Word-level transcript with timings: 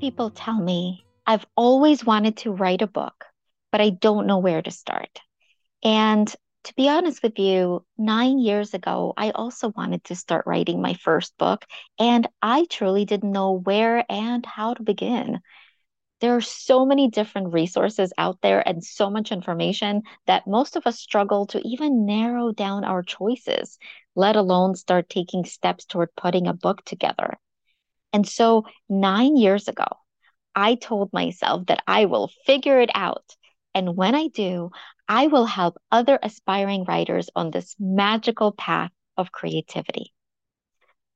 people 0.00 0.30
tell 0.30 0.58
me 0.60 1.04
I've 1.26 1.44
always 1.56 2.04
wanted 2.04 2.38
to 2.38 2.52
write 2.52 2.80
a 2.80 2.86
book, 2.86 3.26
but 3.70 3.80
I 3.80 3.90
don't 3.90 4.26
know 4.26 4.38
where 4.38 4.62
to 4.62 4.70
start. 4.70 5.20
And 5.84 6.26
to 6.64 6.74
be 6.74 6.88
honest 6.88 7.22
with 7.22 7.38
you, 7.38 7.84
nine 7.98 8.38
years 8.38 8.72
ago, 8.72 9.12
I 9.16 9.30
also 9.30 9.68
wanted 9.76 10.04
to 10.04 10.14
start 10.14 10.46
writing 10.46 10.80
my 10.80 10.94
first 10.94 11.36
book, 11.38 11.66
and 11.98 12.26
I 12.40 12.64
truly 12.70 13.04
didn't 13.04 13.30
know 13.30 13.52
where 13.52 14.04
and 14.10 14.46
how 14.46 14.74
to 14.74 14.82
begin. 14.82 15.40
There 16.20 16.34
are 16.36 16.40
so 16.40 16.86
many 16.86 17.10
different 17.10 17.52
resources 17.52 18.12
out 18.16 18.38
there 18.42 18.66
and 18.66 18.82
so 18.82 19.10
much 19.10 19.32
information 19.32 20.02
that 20.26 20.46
most 20.46 20.76
of 20.76 20.86
us 20.86 20.98
struggle 20.98 21.46
to 21.48 21.60
even 21.66 22.06
narrow 22.06 22.52
down 22.52 22.84
our 22.84 23.02
choices, 23.02 23.78
let 24.14 24.36
alone 24.36 24.76
start 24.76 25.10
taking 25.10 25.44
steps 25.44 25.84
toward 25.84 26.14
putting 26.16 26.46
a 26.46 26.54
book 26.54 26.84
together. 26.84 27.38
And 28.12 28.28
so, 28.28 28.66
nine 28.88 29.36
years 29.36 29.68
ago, 29.68 29.86
I 30.54 30.74
told 30.74 31.12
myself 31.12 31.66
that 31.66 31.82
I 31.86 32.04
will 32.04 32.30
figure 32.46 32.80
it 32.80 32.90
out. 32.94 33.24
And 33.74 33.96
when 33.96 34.14
I 34.14 34.28
do, 34.28 34.70
I 35.08 35.28
will 35.28 35.46
help 35.46 35.78
other 35.90 36.18
aspiring 36.22 36.84
writers 36.84 37.30
on 37.34 37.50
this 37.50 37.74
magical 37.78 38.52
path 38.52 38.90
of 39.16 39.32
creativity. 39.32 40.12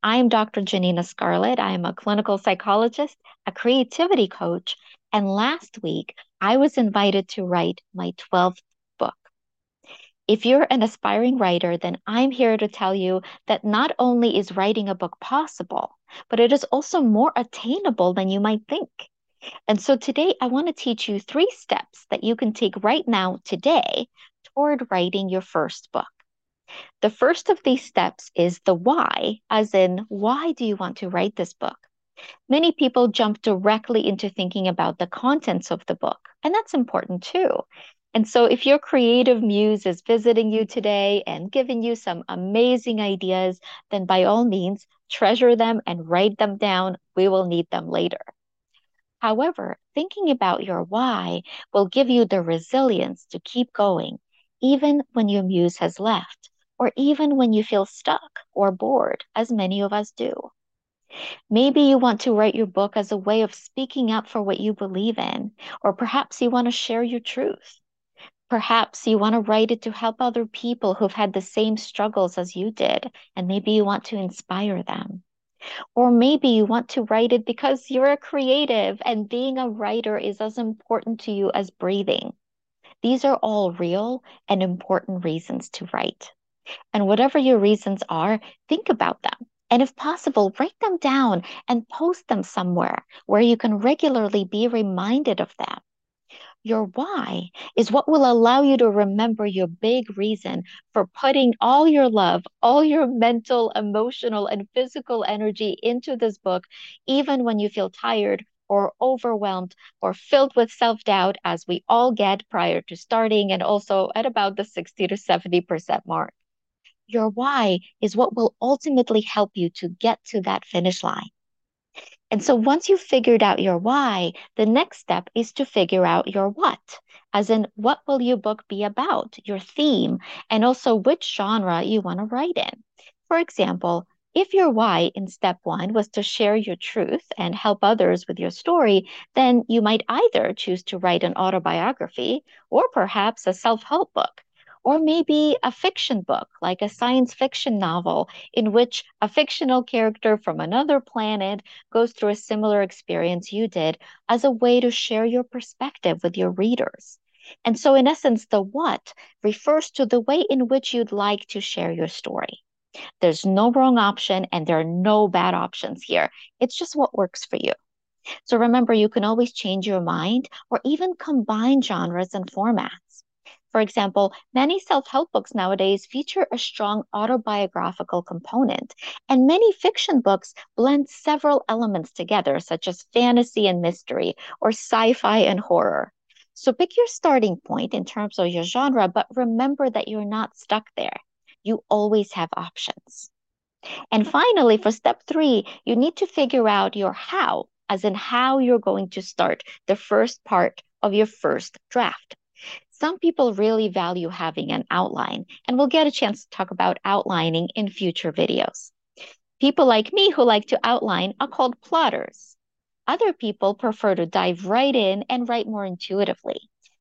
I 0.02 0.16
am 0.16 0.28
Dr. 0.28 0.62
Janina 0.62 1.02
Scarlet. 1.02 1.58
I 1.58 1.72
am 1.72 1.84
a 1.84 1.92
clinical 1.92 2.38
psychologist, 2.38 3.16
a 3.46 3.52
creativity 3.52 4.28
coach, 4.28 4.76
and 5.12 5.28
last 5.28 5.82
week 5.82 6.14
I 6.40 6.58
was 6.58 6.78
invited 6.78 7.28
to 7.30 7.44
write 7.44 7.80
my 7.94 8.12
12th 8.12 8.62
book. 8.98 9.16
If 10.28 10.46
you're 10.46 10.66
an 10.70 10.82
aspiring 10.82 11.38
writer, 11.38 11.76
then 11.76 11.98
I'm 12.06 12.30
here 12.30 12.56
to 12.56 12.68
tell 12.68 12.94
you 12.94 13.22
that 13.46 13.64
not 13.64 13.92
only 13.98 14.38
is 14.38 14.52
writing 14.52 14.88
a 14.88 14.94
book 14.94 15.18
possible, 15.20 15.95
but 16.28 16.40
it 16.40 16.52
is 16.52 16.64
also 16.64 17.00
more 17.00 17.32
attainable 17.36 18.14
than 18.14 18.28
you 18.28 18.40
might 18.40 18.62
think. 18.68 18.90
And 19.68 19.80
so 19.80 19.96
today 19.96 20.34
I 20.40 20.46
want 20.46 20.66
to 20.66 20.72
teach 20.72 21.08
you 21.08 21.20
three 21.20 21.50
steps 21.54 22.06
that 22.10 22.24
you 22.24 22.36
can 22.36 22.52
take 22.52 22.82
right 22.82 23.06
now, 23.06 23.38
today, 23.44 24.08
toward 24.54 24.86
writing 24.90 25.28
your 25.28 25.40
first 25.40 25.90
book. 25.92 26.06
The 27.00 27.10
first 27.10 27.48
of 27.48 27.62
these 27.62 27.84
steps 27.84 28.30
is 28.34 28.60
the 28.64 28.74
why, 28.74 29.40
as 29.50 29.74
in, 29.74 30.04
why 30.08 30.52
do 30.52 30.64
you 30.64 30.76
want 30.76 30.98
to 30.98 31.08
write 31.08 31.36
this 31.36 31.52
book? 31.52 31.78
Many 32.48 32.72
people 32.72 33.08
jump 33.08 33.42
directly 33.42 34.06
into 34.06 34.30
thinking 34.30 34.66
about 34.66 34.98
the 34.98 35.06
contents 35.06 35.70
of 35.70 35.84
the 35.86 35.94
book, 35.94 36.18
and 36.42 36.54
that's 36.54 36.74
important 36.74 37.22
too. 37.22 37.50
And 38.14 38.26
so, 38.26 38.46
if 38.46 38.64
your 38.64 38.78
creative 38.78 39.42
muse 39.42 39.84
is 39.84 40.00
visiting 40.00 40.50
you 40.50 40.64
today 40.64 41.22
and 41.26 41.52
giving 41.52 41.82
you 41.82 41.94
some 41.94 42.24
amazing 42.28 43.00
ideas, 43.00 43.60
then 43.90 44.06
by 44.06 44.24
all 44.24 44.44
means, 44.44 44.86
treasure 45.08 45.56
them 45.56 45.80
and 45.86 46.08
write 46.08 46.38
them 46.38 46.56
down. 46.56 46.98
We 47.14 47.28
will 47.28 47.46
need 47.46 47.68
them 47.70 47.88
later. 47.88 48.20
However, 49.18 49.78
thinking 49.94 50.30
about 50.30 50.64
your 50.64 50.82
why 50.82 51.42
will 51.72 51.86
give 51.86 52.10
you 52.10 52.24
the 52.24 52.42
resilience 52.42 53.26
to 53.26 53.40
keep 53.40 53.72
going, 53.72 54.18
even 54.60 55.02
when 55.12 55.28
your 55.28 55.42
muse 55.42 55.78
has 55.78 55.98
left, 55.98 56.50
or 56.78 56.92
even 56.96 57.36
when 57.36 57.52
you 57.52 57.64
feel 57.64 57.86
stuck 57.86 58.40
or 58.52 58.70
bored, 58.70 59.24
as 59.34 59.50
many 59.50 59.82
of 59.82 59.92
us 59.92 60.10
do. 60.12 60.50
Maybe 61.48 61.82
you 61.82 61.98
want 61.98 62.20
to 62.22 62.34
write 62.34 62.54
your 62.54 62.66
book 62.66 62.96
as 62.96 63.12
a 63.12 63.16
way 63.16 63.42
of 63.42 63.54
speaking 63.54 64.10
up 64.10 64.28
for 64.28 64.42
what 64.42 64.60
you 64.60 64.74
believe 64.74 65.18
in, 65.18 65.52
or 65.82 65.92
perhaps 65.92 66.40
you 66.42 66.50
want 66.50 66.66
to 66.66 66.72
share 66.72 67.02
your 67.02 67.20
truth. 67.20 67.80
Perhaps 68.48 69.06
you 69.06 69.18
want 69.18 69.34
to 69.34 69.40
write 69.40 69.72
it 69.72 69.82
to 69.82 69.90
help 69.90 70.16
other 70.20 70.46
people 70.46 70.94
who've 70.94 71.12
had 71.12 71.32
the 71.32 71.40
same 71.40 71.76
struggles 71.76 72.38
as 72.38 72.54
you 72.54 72.70
did, 72.70 73.10
and 73.34 73.48
maybe 73.48 73.72
you 73.72 73.84
want 73.84 74.04
to 74.04 74.16
inspire 74.16 74.82
them. 74.84 75.24
Or 75.96 76.10
maybe 76.12 76.48
you 76.48 76.64
want 76.64 76.90
to 76.90 77.02
write 77.04 77.32
it 77.32 77.44
because 77.44 77.90
you're 77.90 78.12
a 78.12 78.16
creative 78.16 79.02
and 79.04 79.28
being 79.28 79.58
a 79.58 79.68
writer 79.68 80.16
is 80.16 80.40
as 80.40 80.58
important 80.58 81.20
to 81.20 81.32
you 81.32 81.50
as 81.52 81.70
breathing. 81.70 82.34
These 83.02 83.24
are 83.24 83.36
all 83.36 83.72
real 83.72 84.22
and 84.48 84.62
important 84.62 85.24
reasons 85.24 85.68
to 85.70 85.88
write. 85.92 86.30
And 86.92 87.06
whatever 87.06 87.38
your 87.38 87.58
reasons 87.58 88.02
are, 88.08 88.40
think 88.68 88.88
about 88.88 89.22
them. 89.22 89.46
And 89.70 89.82
if 89.82 89.96
possible, 89.96 90.54
write 90.58 90.78
them 90.80 90.98
down 90.98 91.42
and 91.66 91.88
post 91.88 92.28
them 92.28 92.42
somewhere 92.44 93.04
where 93.26 93.42
you 93.42 93.56
can 93.56 93.78
regularly 93.78 94.44
be 94.44 94.68
reminded 94.68 95.40
of 95.40 95.52
them. 95.58 95.78
Your 96.66 96.86
why 96.86 97.50
is 97.76 97.92
what 97.92 98.08
will 98.08 98.30
allow 98.30 98.62
you 98.62 98.76
to 98.78 98.90
remember 98.90 99.46
your 99.46 99.68
big 99.68 100.18
reason 100.18 100.64
for 100.92 101.06
putting 101.06 101.54
all 101.60 101.86
your 101.88 102.10
love, 102.10 102.44
all 102.60 102.84
your 102.84 103.06
mental, 103.06 103.70
emotional, 103.70 104.46
and 104.46 104.68
physical 104.74 105.24
energy 105.24 105.78
into 105.82 106.16
this 106.16 106.38
book, 106.38 106.66
even 107.06 107.44
when 107.44 107.60
you 107.60 107.68
feel 107.70 107.90
tired 107.90 108.44
or 108.68 108.92
overwhelmed 109.00 109.76
or 110.02 110.12
filled 110.12 110.56
with 110.56 110.72
self 110.72 111.04
doubt, 111.04 111.36
as 111.44 111.66
we 111.66 111.84
all 111.88 112.12
get 112.12 112.48
prior 112.50 112.82
to 112.82 112.96
starting 112.96 113.52
and 113.52 113.62
also 113.62 114.10
at 114.16 114.26
about 114.26 114.56
the 114.56 114.64
60 114.64 115.06
to 115.06 115.16
70% 115.16 116.04
mark. 116.06 116.34
Your 117.06 117.28
why 117.28 117.80
is 118.00 118.16
what 118.16 118.34
will 118.36 118.56
ultimately 118.60 119.22
help 119.22 119.52
you 119.54 119.70
to 119.70 119.88
get 119.88 120.24
to 120.26 120.40
that 120.42 120.64
finish 120.64 121.02
line. 121.04 121.30
And 122.30 122.42
so 122.42 122.54
once 122.54 122.88
you've 122.88 123.00
figured 123.00 123.42
out 123.42 123.58
your 123.58 123.78
why, 123.78 124.32
the 124.54 124.64
next 124.66 124.98
step 124.98 125.28
is 125.34 125.52
to 125.54 125.64
figure 125.64 126.06
out 126.06 126.28
your 126.28 126.48
what, 126.48 127.00
as 127.32 127.50
in 127.50 127.66
what 127.74 128.00
will 128.06 128.22
your 128.22 128.36
book 128.36 128.66
be 128.68 128.84
about, 128.84 129.36
your 129.44 129.58
theme, 129.58 130.18
and 130.48 130.64
also 130.64 130.94
which 130.94 131.34
genre 131.34 131.82
you 131.82 132.00
want 132.00 132.20
to 132.20 132.24
write 132.26 132.56
in. 132.56 132.84
For 133.26 133.38
example, 133.38 134.06
if 134.34 134.54
your 134.54 134.70
why 134.70 135.10
in 135.14 135.26
step 135.26 135.58
one 135.64 135.92
was 135.92 136.08
to 136.10 136.22
share 136.22 136.54
your 136.54 136.76
truth 136.76 137.26
and 137.36 137.54
help 137.54 137.80
others 137.82 138.28
with 138.28 138.38
your 138.38 138.50
story, 138.50 139.08
then 139.34 139.64
you 139.68 139.82
might 139.82 140.04
either 140.08 140.52
choose 140.52 140.84
to 140.84 140.98
write 140.98 141.24
an 141.24 141.34
autobiography 141.34 142.44
or 142.70 142.88
perhaps 142.92 143.46
a 143.48 143.52
self 143.52 143.82
help 143.82 144.12
book 144.12 144.44
or 144.86 145.00
maybe 145.00 145.56
a 145.64 145.72
fiction 145.72 146.22
book, 146.22 146.48
like 146.62 146.80
a 146.80 146.88
science 146.88 147.34
fiction 147.34 147.78
novel, 147.78 148.30
in 148.54 148.72
which 148.72 149.04
a 149.20 149.28
fictional 149.28 149.82
character 149.82 150.38
from 150.38 150.60
another 150.60 151.00
planet 151.00 151.62
goes 151.92 152.12
through 152.12 152.30
a 152.30 152.36
similar 152.36 152.80
experience 152.82 153.52
you 153.52 153.68
did 153.68 153.98
as 154.28 154.44
a 154.44 154.50
way 154.50 154.80
to 154.80 154.90
share 154.90 155.26
your 155.26 155.42
perspective 155.42 156.22
with 156.22 156.36
your 156.38 156.50
readers. 156.52 157.18
And 157.64 157.78
so, 157.78 157.94
in 157.94 158.06
essence, 158.06 158.46
the 158.46 158.62
what 158.62 159.12
refers 159.42 159.90
to 159.92 160.06
the 160.06 160.20
way 160.20 160.44
in 160.48 160.68
which 160.68 160.94
you'd 160.94 161.12
like 161.12 161.46
to 161.48 161.60
share 161.60 161.92
your 161.92 162.08
story. 162.08 162.60
There's 163.20 163.44
no 163.44 163.72
wrong 163.72 163.98
option 163.98 164.46
and 164.52 164.66
there 164.66 164.80
are 164.80 164.84
no 164.84 165.28
bad 165.28 165.54
options 165.54 166.02
here. 166.04 166.30
It's 166.60 166.76
just 166.76 166.96
what 166.96 167.16
works 167.16 167.44
for 167.44 167.56
you. 167.56 167.72
So 168.44 168.56
remember, 168.56 168.92
you 168.94 169.08
can 169.08 169.24
always 169.24 169.52
change 169.52 169.86
your 169.86 170.00
mind 170.00 170.48
or 170.70 170.80
even 170.84 171.14
combine 171.18 171.82
genres 171.82 172.34
and 172.34 172.46
formats. 172.50 173.05
For 173.72 173.80
example, 173.80 174.32
many 174.54 174.80
self 174.80 175.06
help 175.08 175.32
books 175.32 175.54
nowadays 175.54 176.06
feature 176.06 176.46
a 176.50 176.58
strong 176.58 177.04
autobiographical 177.12 178.22
component, 178.22 178.94
and 179.28 179.46
many 179.46 179.72
fiction 179.72 180.20
books 180.20 180.54
blend 180.76 181.08
several 181.08 181.64
elements 181.68 182.12
together, 182.12 182.60
such 182.60 182.88
as 182.88 183.06
fantasy 183.12 183.66
and 183.68 183.80
mystery, 183.82 184.34
or 184.60 184.70
sci 184.70 185.12
fi 185.12 185.38
and 185.38 185.60
horror. 185.60 186.12
So 186.54 186.72
pick 186.72 186.96
your 186.96 187.06
starting 187.06 187.58
point 187.58 187.92
in 187.92 188.04
terms 188.04 188.38
of 188.38 188.48
your 188.48 188.64
genre, 188.64 189.08
but 189.08 189.26
remember 189.34 189.90
that 189.90 190.08
you're 190.08 190.24
not 190.24 190.56
stuck 190.56 190.86
there. 190.96 191.20
You 191.62 191.84
always 191.90 192.32
have 192.32 192.48
options. 192.56 193.30
And 194.10 194.26
finally, 194.26 194.78
for 194.78 194.90
step 194.90 195.22
three, 195.26 195.66
you 195.84 195.96
need 195.96 196.16
to 196.16 196.26
figure 196.26 196.66
out 196.68 196.96
your 196.96 197.12
how, 197.12 197.68
as 197.88 198.04
in 198.04 198.14
how 198.14 198.58
you're 198.58 198.78
going 198.78 199.10
to 199.10 199.22
start 199.22 199.62
the 199.86 199.96
first 199.96 200.42
part 200.44 200.82
of 201.02 201.12
your 201.14 201.26
first 201.26 201.76
draft. 201.90 202.36
Some 202.98 203.18
people 203.18 203.52
really 203.52 203.88
value 203.88 204.30
having 204.30 204.72
an 204.72 204.84
outline, 204.90 205.44
and 205.68 205.76
we'll 205.76 205.86
get 205.86 206.06
a 206.06 206.10
chance 206.10 206.44
to 206.44 206.50
talk 206.50 206.70
about 206.70 206.98
outlining 207.04 207.68
in 207.74 207.90
future 207.90 208.32
videos. 208.32 208.90
People 209.60 209.84
like 209.84 210.14
me 210.14 210.30
who 210.30 210.42
like 210.44 210.68
to 210.68 210.80
outline 210.82 211.34
are 211.38 211.46
called 211.46 211.78
plotters. 211.82 212.56
Other 213.06 213.34
people 213.34 213.74
prefer 213.74 214.14
to 214.14 214.24
dive 214.24 214.64
right 214.64 214.96
in 214.96 215.26
and 215.28 215.46
write 215.46 215.66
more 215.66 215.84
intuitively. 215.84 216.58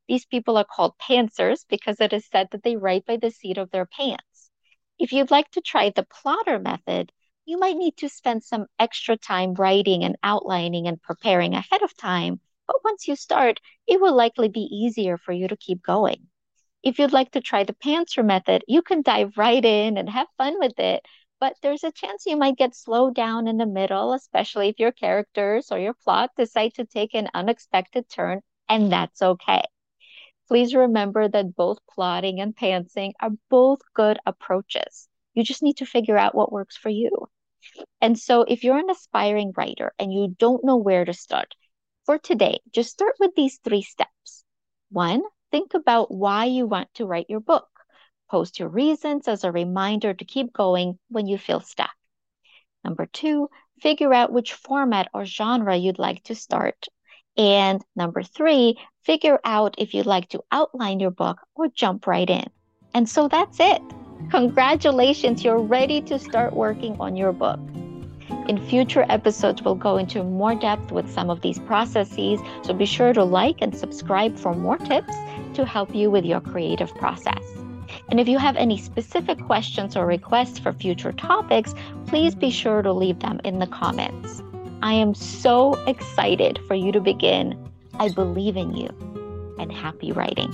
These 0.10 0.26
people 0.26 0.58
are 0.58 0.66
called 0.66 0.98
pantsers 0.98 1.64
because 1.70 2.02
it 2.02 2.12
is 2.12 2.28
said 2.28 2.50
that 2.52 2.64
they 2.64 2.76
write 2.76 3.06
by 3.06 3.16
the 3.16 3.32
seat 3.32 3.58
of 3.58 3.72
their 3.72 3.86
pants. 3.86 4.52
If 5.00 5.14
you'd 5.14 5.32
like 5.32 5.50
to 5.52 5.62
try 5.62 5.92
the 5.92 6.04
plotter 6.04 6.60
method, 6.60 7.14
you 7.46 7.58
might 7.58 7.78
need 7.78 7.96
to 7.98 8.10
spend 8.10 8.44
some 8.44 8.66
extra 8.78 9.16
time 9.16 9.54
writing 9.54 10.04
and 10.04 10.18
outlining 10.22 10.90
and 10.90 11.02
preparing 11.02 11.54
ahead 11.54 11.84
of 11.84 11.96
time 11.96 12.42
but 12.68 12.84
once 12.84 13.08
you 13.08 13.16
start, 13.16 13.60
it 13.88 14.00
will 14.02 14.16
likely 14.16 14.50
be 14.50 14.62
easier 14.62 15.18
for 15.18 15.32
you 15.32 15.48
to 15.48 15.58
keep 15.58 15.82
going. 15.84 16.28
If 16.84 17.00
you'd 17.00 17.14
like 17.14 17.32
to 17.32 17.42
try 17.42 17.64
the 17.64 17.74
pantser 17.74 18.24
method, 18.24 18.64
you 18.68 18.82
can 18.82 19.02
dive 19.02 19.38
right 19.38 19.66
in 19.66 19.98
and 19.98 20.10
have 20.10 20.28
fun 20.38 20.60
with 20.60 20.80
it. 20.80 21.06
But 21.40 21.56
there's 21.62 21.84
a 21.84 21.92
chance 21.92 22.26
you 22.26 22.38
might 22.38 22.58
get 22.58 22.76
slowed 22.76 23.16
down 23.16 23.48
in 23.48 23.58
the 23.58 23.66
middle, 23.66 24.14
especially 24.14 24.70
if 24.70 24.80
your 24.80 24.92
characters 24.92 25.72
or 25.72 25.80
your 25.80 25.94
plot 25.94 26.32
decide 26.38 26.74
to 26.76 26.86
take 26.86 27.14
an 27.14 27.30
unexpected 27.34 28.08
turn, 28.10 28.42
and 28.70 28.92
that's 28.92 29.22
okay. 29.22 29.64
Please 30.48 30.76
remember 30.76 31.28
that 31.28 31.56
both 31.56 31.80
plotting 31.88 32.40
and 32.40 32.56
pantsing 32.56 33.14
are 33.20 33.32
both 33.50 33.80
good 33.94 34.20
approaches. 34.26 35.10
You 35.34 35.44
just 35.44 35.64
need 35.64 35.78
to 35.78 35.86
figure 35.86 36.18
out 36.18 36.36
what 36.36 36.52
works 36.52 36.78
for 36.78 36.90
you. 36.90 37.28
And 38.00 38.18
so, 38.18 38.44
if 38.44 38.64
you're 38.64 38.78
an 38.78 38.90
aspiring 38.90 39.54
writer 39.58 39.94
and 40.00 40.14
you 40.14 40.36
don't 40.38 40.64
know 40.64 40.78
where 40.78 41.04
to 41.04 41.14
start, 41.14 41.56
for 42.06 42.18
today, 42.18 42.60
just 42.72 42.92
start 42.92 43.16
with 43.20 43.32
these 43.36 43.60
three 43.64 43.82
steps. 43.82 44.44
One, 44.92 45.24
think 45.52 45.74
about 45.74 46.12
why 46.12 46.46
you 46.46 46.68
want 46.68 46.94
to 46.96 47.06
write 47.06 47.30
your 47.30 47.40
book. 47.40 47.68
Post 48.30 48.60
your 48.60 48.70
reasons 48.70 49.28
as 49.28 49.44
a 49.44 49.52
reminder 49.52 50.14
to 50.14 50.26
keep 50.26 50.54
going 50.54 51.00
when 51.10 51.28
you 51.28 51.38
feel 51.38 51.60
stuck. 51.60 51.96
Number 52.84 53.06
two, 53.08 53.50
figure 53.82 54.14
out 54.14 54.32
which 54.32 54.54
format 54.54 55.10
or 55.14 55.26
genre 55.26 55.76
you'd 55.76 56.00
like 56.00 56.24
to 56.26 56.36
start. 56.36 56.88
And 57.38 57.84
number 57.96 58.24
three, 58.24 58.78
figure 59.04 59.40
out 59.44 59.76
if 59.78 59.94
you'd 59.94 60.06
like 60.06 60.30
to 60.30 60.44
outline 60.52 61.00
your 61.00 61.12
book 61.12 61.40
or 61.56 61.68
jump 61.68 62.08
right 62.08 62.30
in. 62.30 62.46
And 62.94 63.10
so 63.10 63.28
that's 63.28 63.60
it. 63.60 63.82
Congratulations, 64.32 65.44
you're 65.44 65.60
ready 65.60 66.02
to 66.02 66.18
start 66.18 66.54
working 66.54 66.96
on 67.00 67.16
your 67.16 67.34
book. 67.34 67.60
In 68.48 68.64
future 68.64 69.06
episodes, 69.10 69.64
we'll 69.64 69.74
go 69.74 69.98
into 69.98 70.24
more 70.24 70.54
depth 70.54 70.92
with 70.92 71.12
some 71.12 71.32
of 71.32 71.42
these 71.42 71.58
processes, 71.58 72.40
so 72.62 72.74
be 72.74 72.86
sure 72.86 73.12
to 73.12 73.24
like 73.24 73.58
and 73.60 73.76
subscribe 73.76 74.38
for 74.38 74.54
more 74.54 74.78
tips 74.78 75.14
to 75.56 75.66
help 75.66 75.96
you 75.96 76.12
with 76.12 76.26
your 76.26 76.42
creative 76.42 76.94
process. 76.96 77.44
And 78.10 78.20
if 78.20 78.28
you 78.28 78.38
have 78.38 78.56
any 78.56 78.78
specific 78.78 79.40
questions 79.46 79.96
or 79.96 80.06
requests 80.06 80.60
for 80.60 80.74
future 80.74 81.12
topics, 81.12 81.74
please 82.06 82.36
be 82.36 82.52
sure 82.52 82.84
to 82.84 82.94
leave 82.94 83.20
them 83.20 83.42
in 83.44 83.58
the 83.58 83.68
comments. 83.68 84.44
I 84.84 84.94
am 84.94 85.16
so 85.16 85.74
excited 85.88 86.60
for 86.68 86.76
you 86.76 86.92
to 86.92 87.02
begin. 87.02 87.58
I 88.00 88.10
believe 88.10 88.58
in 88.58 88.76
you 88.76 88.90
and 89.58 89.72
happy 89.72 90.12
writing. 90.12 90.54